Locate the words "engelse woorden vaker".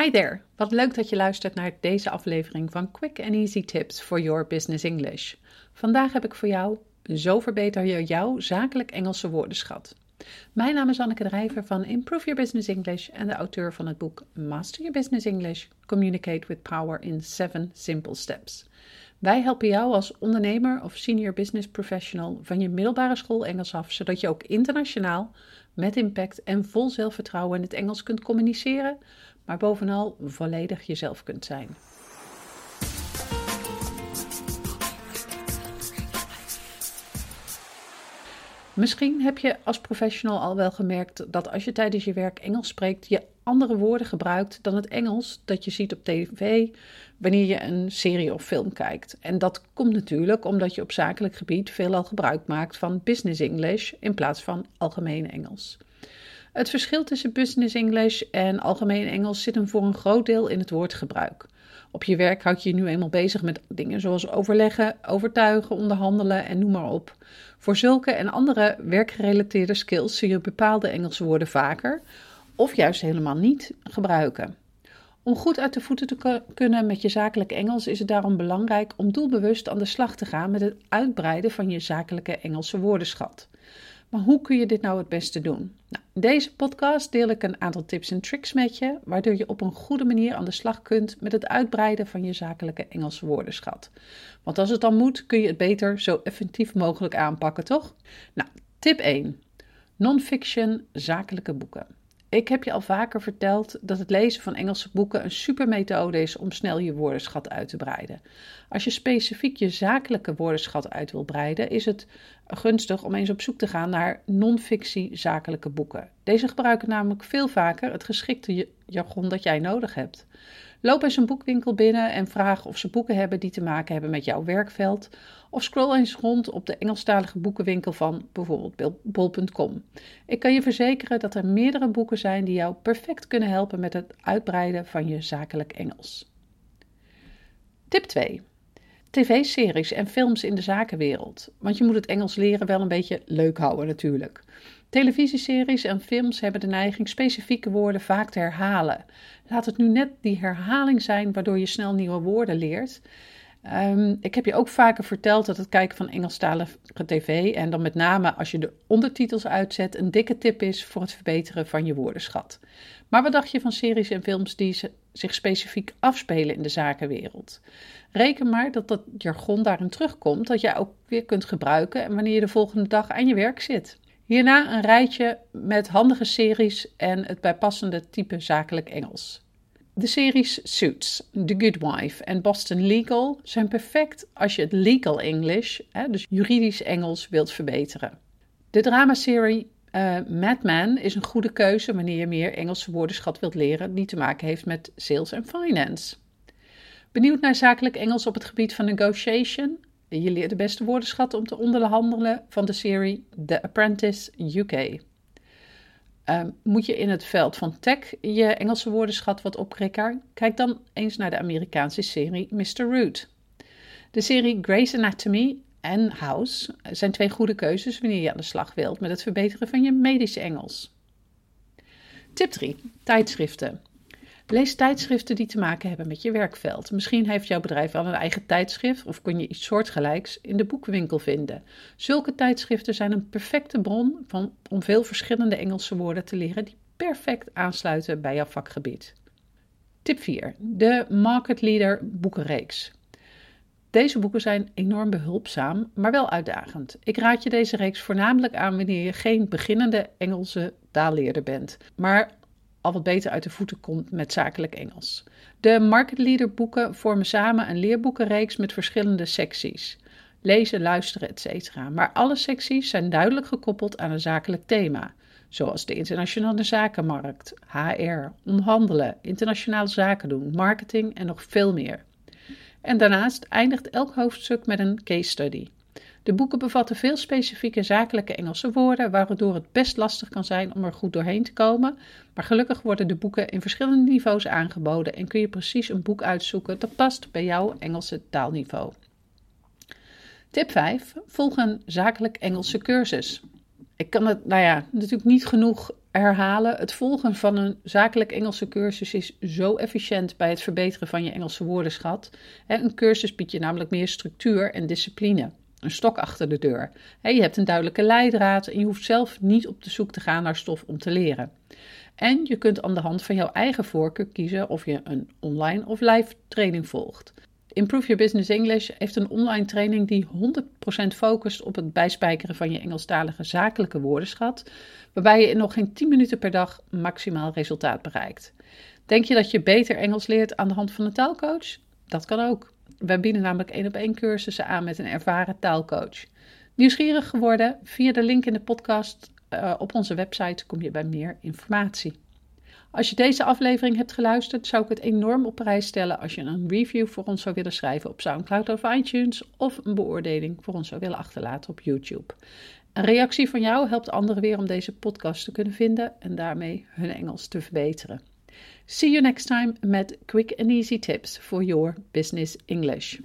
70.88-72.00